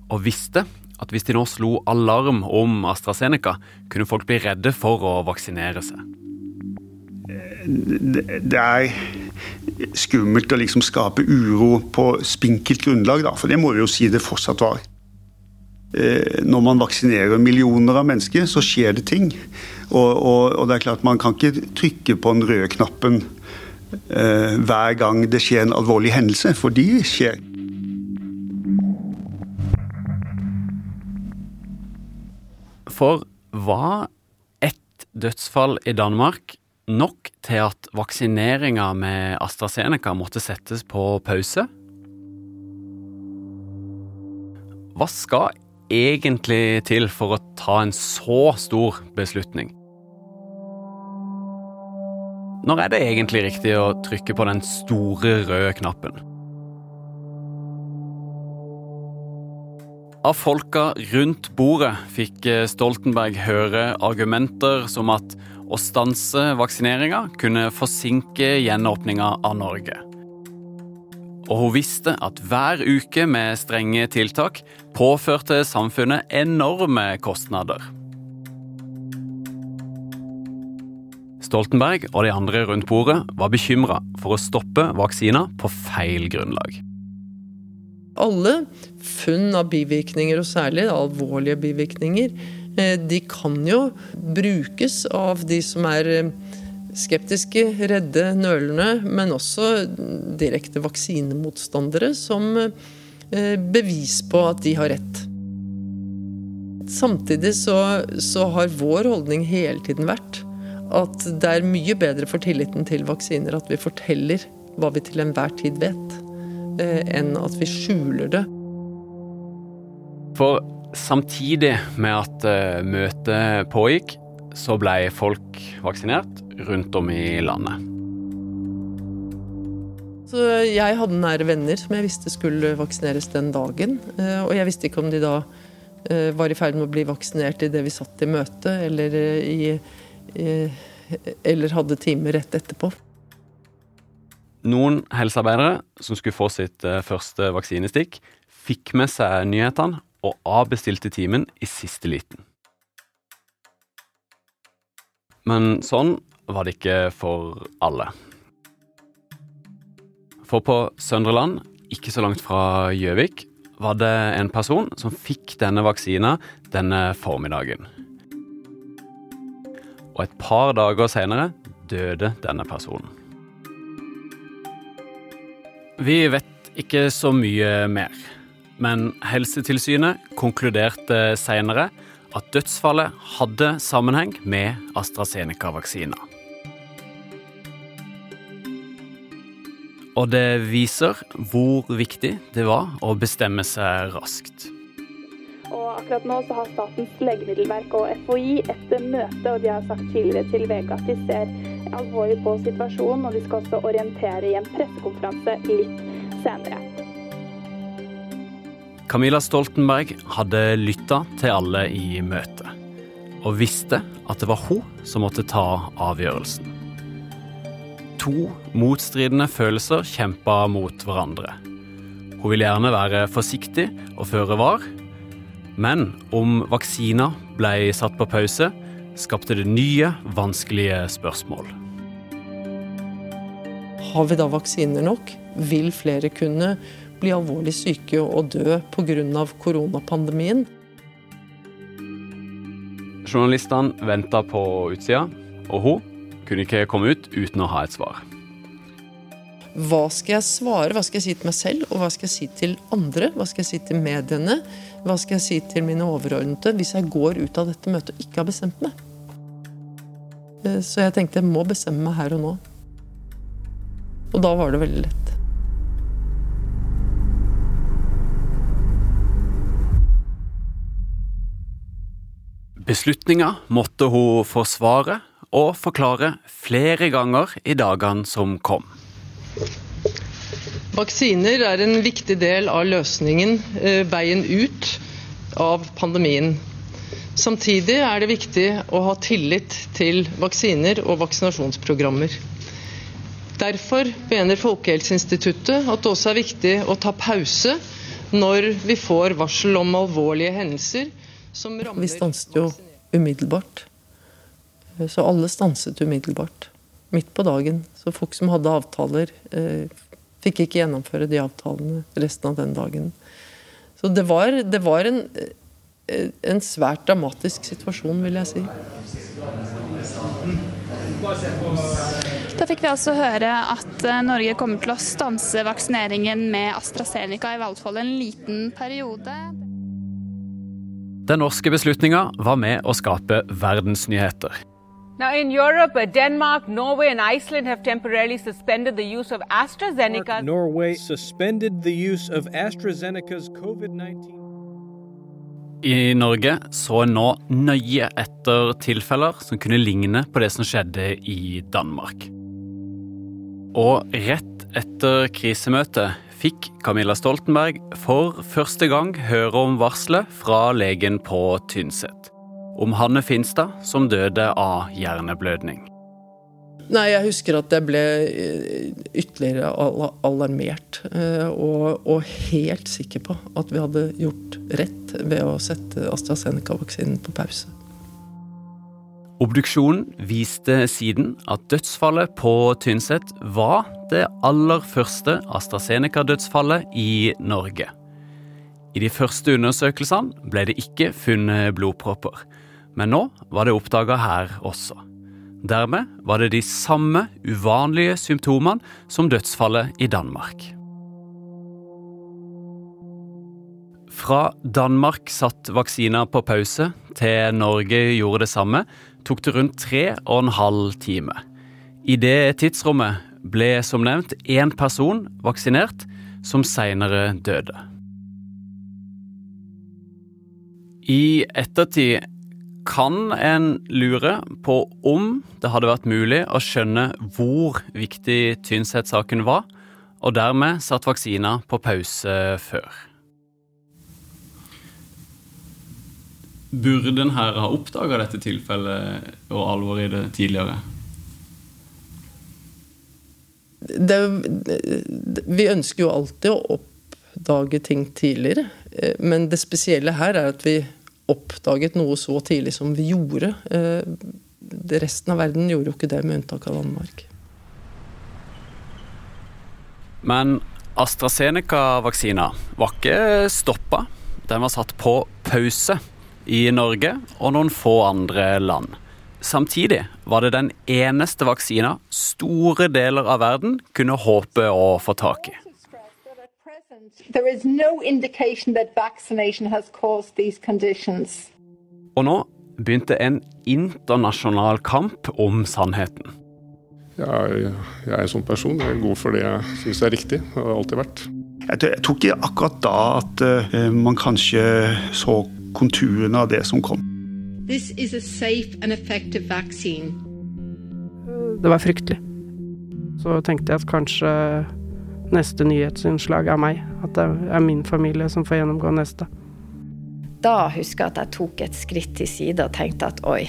og 0.10 0.24
visste 0.26 0.64
at 1.00 1.12
hvis 1.14 1.28
de 1.28 1.36
nå 1.38 1.44
slo 1.48 1.78
alarm 1.88 2.42
om 2.44 2.88
AstraZeneca, 2.90 3.54
kunne 3.92 4.08
folk 4.10 4.26
bli 4.28 4.40
redde 4.44 4.74
for 4.76 5.06
å 5.06 5.20
vaksinere 5.28 5.84
seg. 5.86 6.02
Det 7.70 8.60
er 8.60 8.90
skummelt 9.94 10.52
å 10.52 10.60
liksom 10.60 10.82
skape 10.84 11.24
uro 11.24 11.78
på 11.94 12.12
spinkelt 12.26 12.88
grunnlag, 12.88 13.24
da, 13.28 13.36
for 13.38 13.52
det 13.52 13.60
må 13.62 13.76
vi 13.76 13.84
jo 13.84 13.92
si 13.92 14.10
det 14.12 14.24
fortsatt 14.26 14.66
var. 14.66 14.82
Eh, 15.94 16.42
når 16.46 16.66
man 16.66 16.82
vaksinerer 16.82 17.42
millioner 17.42 18.02
av 18.02 18.10
mennesker, 18.10 18.50
så 18.50 18.62
skjer 18.66 18.98
det 18.98 19.06
ting. 19.10 19.32
Og, 19.90 20.10
og, 20.10 20.44
og 20.58 20.68
det 20.70 20.76
er 20.76 20.84
klart 20.84 21.06
Man 21.06 21.18
kan 21.18 21.34
ikke 21.34 21.64
trykke 21.78 22.18
på 22.22 22.34
den 22.36 22.46
røde 22.46 22.68
knappen 22.76 23.24
hver 24.10 24.98
gang 25.00 25.24
det 25.32 25.42
skjer 25.42 25.66
en 25.66 25.74
alvorlig 25.74 26.14
hendelse, 26.14 26.54
for 26.58 26.74
de 26.74 27.02
skjer. 27.08 27.40
For 33.00 33.24
var 33.56 34.10
ett 34.62 35.08
dødsfall 35.16 35.78
i 35.88 35.96
Danmark 35.96 36.58
nok 36.90 37.30
til 37.46 37.64
at 37.70 37.90
vaksineringa 37.96 38.92
med 38.98 39.38
AstraZeneca 39.40 40.14
måtte 40.18 40.42
settes 40.44 40.84
på 40.84 41.22
pause? 41.26 41.66
Hva 45.00 45.08
skal 45.08 45.56
egentlig 45.90 46.84
til 46.90 47.08
for 47.14 47.38
å 47.38 47.44
ta 47.58 47.80
en 47.86 47.96
så 47.96 48.50
stor 48.60 49.00
beslutning? 49.16 49.72
Når 52.68 52.82
er 52.84 52.92
det 52.92 53.00
egentlig 53.06 53.46
riktig 53.46 53.72
å 53.80 53.94
trykke 54.04 54.36
på 54.36 54.48
den 54.50 54.60
store 54.66 55.38
røde 55.48 55.72
knappen? 55.80 56.18
Av 60.28 60.36
folka 60.36 60.90
rundt 61.14 61.48
bordet 61.56 61.94
fikk 62.12 62.44
Stoltenberg 62.68 63.38
høre 63.40 63.86
argumenter 64.04 64.90
som 64.92 65.12
at 65.14 65.38
å 65.70 65.80
stanse 65.80 66.44
vaksineringa 66.60 67.30
kunne 67.40 67.70
forsinke 67.72 68.58
gjenåpninga 68.66 69.30
av 69.48 69.56
Norge. 69.62 69.96
Og 71.50 71.64
hun 71.64 71.74
visste 71.74 72.18
at 72.22 72.42
hver 72.46 72.84
uke 72.84 73.24
med 73.30 73.56
strenge 73.58 74.04
tiltak 74.12 74.60
påførte 74.98 75.64
samfunnet 75.66 76.28
enorme 76.44 77.14
kostnader. 77.24 77.80
Stoltenberg 81.50 82.06
og 82.12 82.22
de 82.26 82.34
andre 82.34 82.62
rundt 82.70 82.86
bordet 82.90 83.24
var 83.40 83.50
bekymra 83.50 84.00
for 84.22 84.36
å 84.36 84.42
stoppe 84.42 84.86
vaksina 84.98 85.48
på 85.58 85.72
feil 85.90 86.28
grunnlag. 86.30 86.78
Alle 88.20 88.54
funn 89.02 89.56
av 89.56 89.70
bivirkninger, 89.72 90.38
og 90.42 90.46
særlig 90.46 90.90
alvorlige 90.92 91.58
bivirkninger, 91.64 92.34
eh, 92.78 92.96
de 93.00 93.22
kan 93.32 93.56
jo 93.66 93.88
brukes 94.14 95.06
av 95.16 95.46
de 95.48 95.62
som 95.66 95.88
er 95.90 96.10
eh, 96.12 96.34
skeptiske, 96.94 97.64
redde, 97.90 98.26
nølende, 98.38 99.00
men 99.08 99.34
også 99.34 99.88
direkte 100.42 100.84
vaksinemotstandere 100.84 102.12
som 102.18 102.52
eh, 102.60 103.56
bevis 103.58 104.20
på 104.30 104.44
at 104.52 104.62
de 104.68 104.76
har 104.78 104.92
rett. 104.94 105.24
Samtidig 106.90 107.54
så, 107.56 107.80
så, 108.18 108.50
har 108.54 108.78
vår 108.82 109.08
holdning 109.14 109.46
hele 109.46 109.80
tiden 109.86 110.10
vært 110.10 110.44
at 110.90 111.28
det 111.42 111.50
er 111.50 111.68
mye 111.68 111.96
bedre 112.00 112.28
for 112.30 112.42
tilliten 112.42 112.88
til 112.88 113.06
vaksiner 113.08 113.58
at 113.58 113.70
vi 113.70 113.78
forteller 113.80 114.46
hva 114.80 114.90
vi 114.96 115.04
til 115.06 115.22
enhver 115.22 115.54
tid 115.60 115.78
vet, 115.82 116.16
eh, 116.82 117.04
enn 117.20 117.36
at 117.40 117.56
vi 117.60 117.68
skjuler 117.70 118.32
det. 118.32 118.46
For 120.40 120.64
samtidig 120.96 121.76
med 122.02 122.16
at 122.16 122.48
uh, 122.48 122.86
møtet 122.86 123.70
pågikk, 123.74 124.16
så 124.58 124.80
ble 124.82 125.12
folk 125.14 125.60
vaksinert 125.84 126.42
rundt 126.66 126.96
om 126.98 127.12
i 127.14 127.38
landet. 127.44 127.86
Så 130.30 130.44
jeg 130.70 130.98
hadde 131.00 131.18
nære 131.18 131.48
venner 131.50 131.80
som 131.80 131.96
jeg 131.96 132.06
visste 132.06 132.30
skulle 132.30 132.76
vaksineres 132.78 133.32
den 133.34 133.50
dagen. 133.54 133.98
Eh, 134.20 134.44
og 134.44 134.54
jeg 134.54 134.68
visste 134.68 134.86
ikke 134.90 135.02
om 135.02 135.10
de 135.10 135.22
da 135.24 135.40
eh, 136.06 136.30
var 136.38 136.54
i 136.54 136.58
ferd 136.58 136.78
med 136.78 136.86
å 136.86 136.92
bli 136.92 137.06
vaksinert 137.10 137.66
idet 137.66 137.82
vi 137.86 137.94
satt 137.94 138.22
i 138.22 138.30
møte, 138.30 138.76
eller, 138.86 139.16
i, 139.42 139.72
eller 140.38 141.76
hadde 141.76 141.98
time 142.00 142.34
rett 142.36 142.56
etterpå. 142.56 142.92
Noen 144.70 145.02
helsearbeidere 145.16 145.80
som 146.04 146.18
skulle 146.20 146.36
få 146.36 146.50
sitt 146.52 146.84
eh, 146.84 147.00
første 147.06 147.52
vaksinestikk, 147.56 148.20
fikk 148.50 148.94
med 149.00 149.12
seg 149.12 149.48
nyhetene 149.48 150.02
og 150.26 150.36
avbestilte 150.44 151.12
timen 151.14 151.46
i 151.64 151.70
siste 151.70 152.12
liten. 152.12 152.44
Men 155.48 155.80
sånn 155.86 156.18
var 156.52 156.68
det 156.68 156.76
ikke 156.76 156.98
for 157.16 157.64
alle. 157.86 158.10
For 160.50 160.66
på 160.66 160.78
Søndre 161.00 161.34
Land, 161.34 161.62
ikke 161.94 162.12
så 162.12 162.26
langt 162.26 162.42
fra 162.44 162.92
Gjøvik, 162.94 163.46
var 163.80 163.96
det 163.96 164.12
en 164.36 164.52
person 164.52 164.90
som 165.00 165.14
fikk 165.14 165.56
denne 165.62 165.86
vaksina 165.86 166.36
denne 166.74 167.14
formiddagen. 167.18 167.88
Og 170.16 170.26
et 170.26 170.36
par 170.42 170.74
dager 170.78 171.12
senere 171.12 171.52
døde 171.90 172.34
denne 172.44 172.66
personen. 172.68 173.10
Vi 176.00 176.22
vet 176.32 176.70
ikke 176.80 177.10
så 177.12 177.34
mye 177.36 177.90
mer, 177.92 178.14
men 178.80 179.10
Helsetilsynet 179.28 180.32
konkluderte 180.40 181.36
senere 181.40 181.90
at 182.38 182.48
dødsfallet 182.54 183.16
hadde 183.36 183.74
sammenheng 183.84 184.36
med 184.48 184.80
AstraZeneca-vaksina. 185.00 186.16
Og 190.20 190.32
det 190.32 190.60
viser 190.68 191.20
hvor 191.52 191.88
viktig 191.92 192.34
det 192.56 192.66
var 192.68 192.96
å 193.04 193.16
bestemme 193.20 193.64
seg 193.68 194.16
raskt. 194.16 194.70
Og 195.70 195.88
akkurat 196.00 196.26
nå 196.26 196.40
så 196.48 196.58
har 196.58 196.70
Statens 196.74 197.20
legemiddelverk 197.22 197.94
og 197.98 198.10
FHI 198.26 198.56
et 198.72 198.94
møte, 199.06 199.52
og 199.52 199.62
de 199.62 199.70
har 199.70 199.86
sagt 199.90 200.06
tidligere 200.14 200.48
til 200.50 200.66
VG 200.70 200.94
at 200.96 201.06
de 201.06 201.18
ser 201.28 201.52
alvorlig 201.98 202.40
på 202.46 202.56
situasjonen, 202.66 203.28
og 203.30 203.36
de 203.36 203.44
skal 203.46 203.62
også 203.62 203.82
orientere 203.86 204.50
i 204.50 204.56
en 204.58 204.70
pressekonferanse 204.74 205.58
litt 205.70 206.02
senere. 206.44 206.82
Camilla 209.10 209.40
Stoltenberg 209.42 210.14
hadde 210.36 210.64
lytta 210.78 211.24
til 211.42 211.54
alle 211.54 211.88
i 211.90 212.20
møtet, 212.22 212.68
og 213.42 213.58
visste 213.58 214.04
at 214.30 214.42
det 214.42 214.50
var 214.50 214.62
hun 214.68 214.84
som 215.08 215.26
måtte 215.26 215.46
ta 215.50 215.66
avgjørelsen. 215.98 216.76
To 218.20 218.50
motstridende 218.78 219.48
følelser 219.50 220.04
kjempa 220.06 220.66
mot 220.70 221.06
hverandre. 221.08 221.56
Hun 222.40 222.54
vil 222.54 222.66
gjerne 222.66 222.92
være 222.94 223.26
forsiktig 223.32 223.88
og 224.18 224.28
føre 224.30 224.58
var, 224.60 224.84
men 225.80 226.10
om 226.36 226.64
vaksina 226.68 227.32
ble 227.58 227.92
satt 227.96 228.18
på 228.20 228.28
pause, 228.28 228.68
skapte 229.20 229.56
det 229.56 229.68
nye, 229.68 230.12
vanskelige 230.36 231.06
spørsmål. 231.12 231.70
Har 234.10 234.26
vi 234.28 234.38
da 234.40 234.48
vaksiner 234.52 235.06
nok? 235.06 235.32
Vil 235.70 235.92
flere 235.96 236.32
kunne 236.34 236.74
bli 237.20 237.32
alvorlig 237.36 237.74
syke 237.76 238.20
og 238.20 238.52
dø 238.56 238.80
pga. 238.92 239.46
koronapandemien? 239.60 240.66
Journalistene 243.30 243.94
venta 244.02 244.42
på 244.42 244.92
utsida, 244.92 245.28
og 245.70 245.82
hun 245.82 246.02
kunne 246.48 246.66
ikke 246.66 246.88
komme 246.90 247.14
ut 247.14 247.30
uten 247.36 247.62
å 247.62 247.70
ha 247.70 247.84
et 247.86 247.94
svar. 247.94 248.24
Hva 249.80 250.10
skal 250.12 250.34
jeg 250.34 250.44
svare? 250.44 250.92
Hva 250.92 251.02
skal 251.06 251.22
jeg 251.22 251.24
si 251.24 251.34
til 251.40 251.48
meg 251.48 251.56
selv, 251.56 251.84
og 251.88 252.02
hva 252.02 252.10
skal 252.12 252.28
jeg 252.28 252.34
si 252.34 252.48
til 252.60 252.74
andre? 252.92 253.30
Hva 253.32 253.46
skal 253.48 253.64
jeg 253.64 253.70
si 253.70 253.78
til 253.88 254.02
mediene? 254.04 254.58
Hva 255.06 255.16
skal 255.16 255.38
jeg 255.38 255.46
si 255.46 255.60
til 255.72 255.86
mine 255.88 256.04
overordnede 256.04 256.74
hvis 256.76 256.98
jeg 256.98 257.08
går 257.14 257.40
ut 257.40 257.60
av 257.62 257.70
dette 257.72 257.94
møtet 257.94 258.12
og 258.18 258.26
ikke 258.26 258.42
har 258.42 258.50
bestemt 258.50 258.84
meg? 258.84 259.06
Eh, 260.68 260.82
så 260.84 261.06
jeg 261.06 261.16
tenkte 261.16 261.40
jeg 261.40 261.48
må 261.48 261.64
bestemme 261.64 262.04
meg 262.10 262.20
her 262.20 262.36
og 262.36 262.44
nå. 262.44 262.54
Og 264.34 264.44
da 264.44 264.54
var 264.60 264.76
det 264.76 264.84
veldig 264.84 265.06
lett. 265.08 265.34
Beslutninga 272.90 273.54
måtte 273.72 274.12
hun 274.12 274.44
forsvare 274.50 275.22
og 275.56 275.78
forklare 275.80 276.36
flere 276.52 277.14
ganger 277.14 277.56
i 277.64 277.80
dagene 277.80 278.28
som 278.28 278.60
kom. 278.60 278.84
Vaksiner 280.96 281.62
er 281.64 281.84
en 281.86 282.00
viktig 282.04 282.36
del 282.42 282.68
av 282.72 282.84
løsningen, 282.88 283.60
eh, 283.80 284.02
veien 284.10 284.44
ut 284.44 284.90
av 285.56 285.86
pandemien. 285.96 286.58
Samtidig 287.40 287.96
er 288.04 288.20
det 288.20 288.28
viktig 288.34 288.68
å 288.92 289.00
ha 289.06 289.14
tillit 289.16 289.76
til 289.96 290.26
vaksiner 290.42 291.00
og 291.06 291.22
vaksinasjonsprogrammer. 291.22 292.34
Derfor 293.60 294.08
mener 294.30 294.60
Folkehelseinstituttet 294.60 295.88
at 295.88 296.04
det 296.04 296.12
også 296.12 296.32
er 296.32 296.40
viktig 296.40 296.76
å 296.88 296.96
ta 297.00 297.12
pause 297.16 297.78
når 298.32 298.74
vi 298.86 298.96
får 299.00 299.36
varsel 299.40 299.80
om 299.80 299.96
alvorlige 300.00 300.54
hendelser 300.56 301.10
som 301.56 301.80
rammer 301.82 302.06
Vi 302.06 302.12
stanset 302.12 302.56
jo 302.56 302.70
umiddelbart. 303.16 303.86
Så 305.08 305.24
alle 305.24 305.48
stanset 305.50 306.02
umiddelbart. 306.02 306.70
Midt 307.16 307.32
på 307.34 307.46
dagen. 307.48 307.84
Så 307.98 308.14
folk 308.14 308.36
som 308.38 308.52
hadde 308.54 308.70
avtaler, 308.82 309.32
eh, 309.52 309.90
fikk 310.46 310.66
ikke 310.66 310.84
gjennomføre 310.84 311.28
de 311.30 311.42
avtalene 311.42 312.04
resten 312.20 312.52
av 312.52 312.60
den 312.60 312.76
dagen. 312.78 313.12
Så 314.00 314.12
det 314.14 314.24
var, 314.30 314.52
det 314.64 314.80
var 314.84 315.10
en, 315.10 315.24
en 316.08 316.62
svært 316.64 317.08
dramatisk 317.10 317.66
situasjon, 317.68 318.22
vil 318.24 318.40
jeg 318.40 318.48
si. 318.54 318.64
Da 322.60 322.68
fikk 322.68 322.82
vi 322.84 322.90
altså 322.90 323.14
høre 323.18 323.52
at 323.74 324.06
eh, 324.08 324.22
Norge 324.26 324.56
kommer 324.60 324.80
til 324.84 324.94
å 324.94 325.00
stanse 325.02 325.64
vaksineringen 325.68 326.46
med 326.54 326.72
AstraZeneca 326.78 327.56
i 327.56 327.60
hvert 327.62 327.82
fall 327.82 328.00
en 328.00 328.14
liten 328.20 328.70
periode. 328.78 329.36
Den 331.30 331.44
norske 331.44 331.70
beslutninga 331.70 332.24
var 332.42 332.58
med 332.58 332.88
å 332.88 332.96
skape 332.98 333.44
verdensnyheter. 333.52 334.64
Now, 335.20 335.36
in 335.36 335.52
Europe, 335.52 335.98
uh, 335.98 336.06
Denmark, 336.06 336.70
Norway, 336.70 337.10
and 337.10 337.20
Iceland 337.20 337.68
have 337.68 337.84
temporarily 337.84 338.38
suspended 338.38 338.96
the 338.96 339.04
use 339.04 339.34
of 339.34 339.42
AstraZeneca. 339.52 340.42
Norway 340.42 340.94
suspended 340.96 341.84
the 341.84 341.92
use 341.92 342.30
of 342.30 342.46
AstraZeneca's 342.54 343.50
COVID 343.50 343.92
19. 343.92 344.40
I 345.84 346.14
Norge 346.14 346.56
så 346.72 347.04
en 347.04 347.14
nå 347.18 347.28
nøye 347.52 348.08
etter 348.16 348.72
tilfeller 348.80 349.44
som 349.44 349.60
kunne 349.60 349.82
ligne 349.84 350.24
på 350.24 350.40
det 350.40 350.54
som 350.56 350.64
skjedde 350.64 351.12
i 351.20 351.60
Danmark. 351.68 352.30
Og 353.76 354.08
rett 354.16 354.66
etter 354.80 355.28
krisemøtet 355.36 356.16
fikk 356.40 356.72
Camilla 356.88 357.16
Stoltenberg 357.16 357.84
for 358.08 358.40
første 358.56 358.88
gang 358.88 359.12
høre 359.28 359.68
om 359.68 359.80
varselet 359.84 360.32
fra 360.32 360.70
legen 360.72 361.20
på 361.20 361.58
Tynset. 361.68 362.32
Om 362.80 362.94
Hanne 362.96 363.22
Finstad 363.26 363.74
som 363.84 364.08
døde 364.12 364.46
av 364.56 364.92
hjerneblødning. 364.96 365.82
Nei, 366.90 367.10
jeg 367.12 367.28
husker 367.28 367.60
at 367.60 367.74
jeg 367.76 367.86
ble 367.86 368.00
eh, 368.26 368.86
ytterligere 369.14 369.70
alarmert. 370.26 371.02
eh, 371.12 371.46
Og, 371.52 372.00
og 372.08 372.24
helt 372.24 372.90
sikker 372.90 373.22
på 373.28 373.36
at 373.60 373.70
vi 373.70 373.84
hadde 373.84 374.06
gjort 374.18 374.58
rett 374.80 375.14
ved 375.22 375.44
å 375.44 375.60
sette 375.62 376.08
AstraZeneca-vaksinen 376.10 377.20
på 377.22 377.36
pause. 377.38 377.70
Obduksjonen 379.40 380.08
viste 380.28 380.82
siden 380.92 381.36
at 381.48 381.62
dødsfallet 381.72 382.34
på 382.36 382.74
Tynset 382.84 383.30
var 383.56 383.86
det 384.12 384.26
aller 384.44 384.82
første 384.84 385.38
AstraZeneca-dødsfallet 385.56 386.90
i 386.98 387.32
Norge. 387.40 387.88
I 388.98 389.04
de 389.06 389.12
første 389.14 389.54
undersøkelsene 389.56 390.50
ble 390.50 390.66
det 390.68 390.76
ikke 390.82 391.14
funnet 391.14 391.76
blodpropper, 391.78 392.42
men 392.98 393.14
nå 393.14 393.28
var 393.54 393.68
det 393.68 393.76
oppdaga 393.76 394.18
her 394.20 394.58
også. 394.66 394.98
Dermed 395.68 396.08
var 396.24 396.40
det 396.40 396.54
de 396.54 396.62
samme 396.64 397.28
uvanlige 397.44 398.16
symptomene 398.18 398.80
som 399.12 399.30
dødsfallet 399.32 399.92
i 400.00 400.08
Danmark. 400.08 400.70
Fra 404.20 404.50
Danmark 404.64 405.30
satt 405.32 405.70
vaksina 405.72 406.26
på 406.28 406.42
pause, 406.44 406.90
til 407.16 407.56
Norge 407.56 408.00
gjorde 408.18 408.44
det 408.44 408.52
samme, 408.52 408.84
tok 409.28 409.44
det 409.46 409.56
rundt 409.56 409.80
tre 409.80 410.04
og 410.26 410.46
en 410.46 410.54
halv 410.56 410.96
time. 411.04 411.36
I 412.08 412.16
det 412.20 412.60
tidsrommet 412.62 413.20
ble 413.44 413.80
som 413.86 414.04
nevnt 414.04 414.34
én 414.48 414.72
person 414.76 415.26
vaksinert, 415.44 416.06
som 416.44 416.64
seinere 416.64 417.34
døde. 417.44 417.76
I 421.10 421.46
ettertid 421.58 422.28
kan 422.90 423.32
en 423.36 423.68
lure 423.90 424.40
på 424.66 424.82
om 425.06 425.44
det 425.62 425.70
hadde 425.74 425.92
vært 425.92 426.08
mulig 426.10 426.42
å 426.50 426.62
skjønne 426.64 427.12
hvor 427.36 427.84
viktig 427.94 428.60
Tynset-saken 428.66 429.46
var, 429.48 429.68
og 430.20 430.36
dermed 430.36 430.82
satt 430.84 431.06
vaksina 431.08 431.60
på 431.70 431.80
pause 431.84 432.36
før. 432.60 432.90
Burde 436.70 437.16
en 437.24 437.34
her 437.34 437.56
ha 437.58 437.70
oppdaga 437.74 438.20
dette 438.22 438.42
tilfellet 438.44 439.30
og 439.50 439.64
alvoret 439.64 440.06
i 440.06 440.12
det 440.14 440.26
tidligere? 440.38 440.76
Det, 443.90 444.20
vi 445.48 445.66
ønsker 445.72 446.04
jo 446.04 446.12
alltid 446.14 446.52
å 446.52 446.78
oppdage 446.78 447.80
ting 447.88 448.06
tidligere. 448.14 448.68
eh, 448.92 449.16
Men 449.18 449.48
det 449.50 449.58
spesielle 449.62 450.14
her 450.20 450.36
er 450.38 450.52
at 450.52 450.66
vi 450.68 450.84
oppdaget 451.32 451.98
noe 452.00 452.18
så 452.20 452.40
tidlig 452.46 452.74
som 452.76 452.94
vi 452.98 453.12
gjorde. 453.14 453.54
Eh, 453.72 454.06
Resten 455.00 455.34
av 455.34 455.40
verden 455.40 455.70
gjorde 455.72 455.90
jo 455.90 455.96
ikke 455.96 456.10
det, 456.12 456.20
med 456.28 456.42
unntak 456.42 456.68
av 456.68 456.76
Danmark. 456.82 457.24
Men 460.22 460.60
AstraZeneca-vaksina 461.00 462.50
var 462.78 462.96
ikke 462.98 463.50
stoppa. 463.50 464.04
Den 464.52 464.66
var 464.66 464.74
satt 464.74 464.92
på 465.00 465.22
pause 465.48 466.00
i 466.46 466.66
Norge 466.76 467.16
og 467.38 467.54
noen 467.56 467.72
få 467.72 468.02
andre 468.10 468.52
land. 468.60 468.98
Samtidig 469.40 470.02
var 470.28 470.44
det 470.44 470.52
den 470.58 470.72
eneste 470.92 471.48
vaksina 471.48 471.96
store 472.12 472.90
deler 472.92 473.30
av 473.30 473.40
verden 473.46 473.80
kunne 473.96 474.20
håpe 474.20 474.68
å 474.68 474.98
få 475.00 475.16
tak 475.16 475.48
i. 475.54 475.56
There 477.34 477.48
is 477.56 477.66
no 477.66 478.02
indication 478.04 478.74
that 478.76 478.96
vaccination 478.96 479.68
has 479.68 479.90
caused 479.94 480.36
these 480.36 480.60
conditions. 480.66 481.50
Og 482.16 482.26
nå 482.26 482.36
begynte 482.80 483.18
en 483.22 483.42
internasjonal 483.68 484.80
kamp 484.84 485.30
om 485.40 485.66
sannheten. 485.66 486.32
Jeg, 487.20 487.74
jeg 488.06 488.14
er 488.16 488.22
en 488.24 488.32
sånn 488.32 488.46
person. 488.48 488.80
Jeg 488.80 489.02
går 489.04 489.16
for 489.20 489.36
det 489.36 489.44
jeg 489.44 489.78
syns 489.84 490.02
er 490.02 490.14
riktig. 490.16 490.40
Det 490.40 490.56
har 490.64 490.76
alltid 490.78 490.98
vært. 491.02 491.24
Jeg 491.70 492.02
tror- 492.04 492.16
ikke 492.16 492.38
akkurat 492.42 492.80
da 492.82 492.96
at 493.20 493.42
eh, 493.46 493.90
man 493.92 494.16
kanskje 494.16 494.64
så 495.14 495.44
konturene 495.76 496.38
av 496.38 496.50
det 496.50 496.66
som 496.66 496.82
kom. 496.82 497.04
This 497.68 497.92
is 497.98 498.14
a 498.14 498.22
safe 498.22 498.78
and 498.82 498.92
effective 498.92 499.46
vaccine. 499.50 500.16
Det 501.62 501.70
var 501.70 501.78
fryktelig. 501.78 502.18
Så 503.22 503.42
tenkte 503.44 503.74
jeg 503.74 503.82
at 503.82 503.88
kanskje 503.88 504.32
neste 505.36 505.66
nyhetsinnslag 505.68 506.50
av 506.52 506.62
meg. 506.62 506.82
At 507.06 507.16
det 507.18 507.26
er 507.26 507.64
min 507.64 507.84
familie 507.88 508.30
som 508.32 508.46
får 508.48 508.62
gjennomgå 508.62 508.94
neste. 508.96 509.28
Da 510.44 510.70
husker 510.72 511.06
jeg 511.06 511.12
at 511.14 511.20
jeg 511.20 511.34
tok 511.36 511.62
et 511.66 511.76
skritt 511.76 512.16
til 512.20 512.30
side 512.30 512.64
og 512.64 512.76
tenkte 512.76 513.12
at 513.12 513.20
oi. 513.28 513.44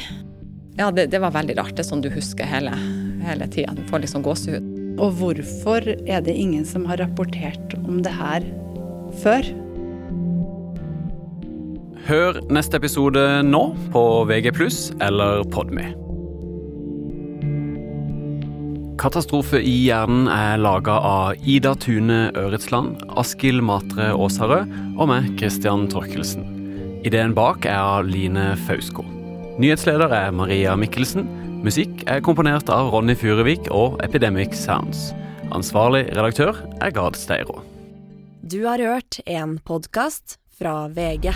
Ja, 0.78 0.90
det, 0.94 1.10
det 1.12 1.20
var 1.22 1.34
veldig 1.34 1.56
rart. 1.58 1.76
Det 1.76 1.84
er 1.84 1.90
sånn 1.90 2.02
du 2.02 2.10
husker 2.12 2.48
hele, 2.48 2.74
hele 3.22 3.46
tida. 3.52 3.74
Du 3.76 3.84
får 3.90 4.04
liksom 4.04 4.24
gåsehud. 4.26 4.76
Og 5.00 5.14
hvorfor 5.20 5.86
er 5.86 6.24
det 6.26 6.34
ingen 6.34 6.66
som 6.66 6.84
har 6.90 7.00
rapportert 7.00 7.76
om 7.84 8.02
det 8.04 8.12
her 8.16 8.44
før? 9.22 9.46
Hør 12.10 12.40
neste 12.50 12.80
episode 12.80 13.22
nå 13.46 13.64
på 13.94 14.04
VG+, 14.26 14.50
eller 15.04 15.44
Podme. 15.52 15.92
Katastrofe 19.00 19.56
i 19.64 19.70
hjernen 19.86 20.26
er 20.28 20.58
laga 20.60 20.98
av 21.00 21.46
Ida 21.48 21.70
Tune 21.80 22.26
Øretsland, 22.36 23.00
Askild 23.16 23.64
Matre 23.64 24.10
Aasarød 24.12 24.74
og 25.00 25.08
meg, 25.08 25.30
Christian 25.40 25.86
Torkelsen. 25.88 26.44
Ideen 27.08 27.32
bak 27.32 27.64
er 27.64 27.80
av 27.80 28.10
Line 28.10 28.50
Fausko. 28.66 29.06
Nyhetsleder 29.56 30.12
er 30.12 30.36
Maria 30.36 30.76
Mikkelsen. 30.76 31.24
Musikk 31.64 32.04
er 32.12 32.20
komponert 32.24 32.68
av 32.68 32.92
Ronny 32.92 33.16
Furuvik 33.16 33.72
og 33.72 33.96
Epidemic 34.04 34.52
Sounds. 34.66 35.14
Ansvarlig 35.48 36.04
redaktør 36.12 36.60
er 36.84 36.92
Gard 36.92 37.16
Steiro. 37.16 37.62
Du 38.44 38.66
har 38.68 38.84
hørt 38.84 39.22
en 39.24 39.56
podkast 39.64 40.36
fra 40.60 40.90
VG. 40.92 41.32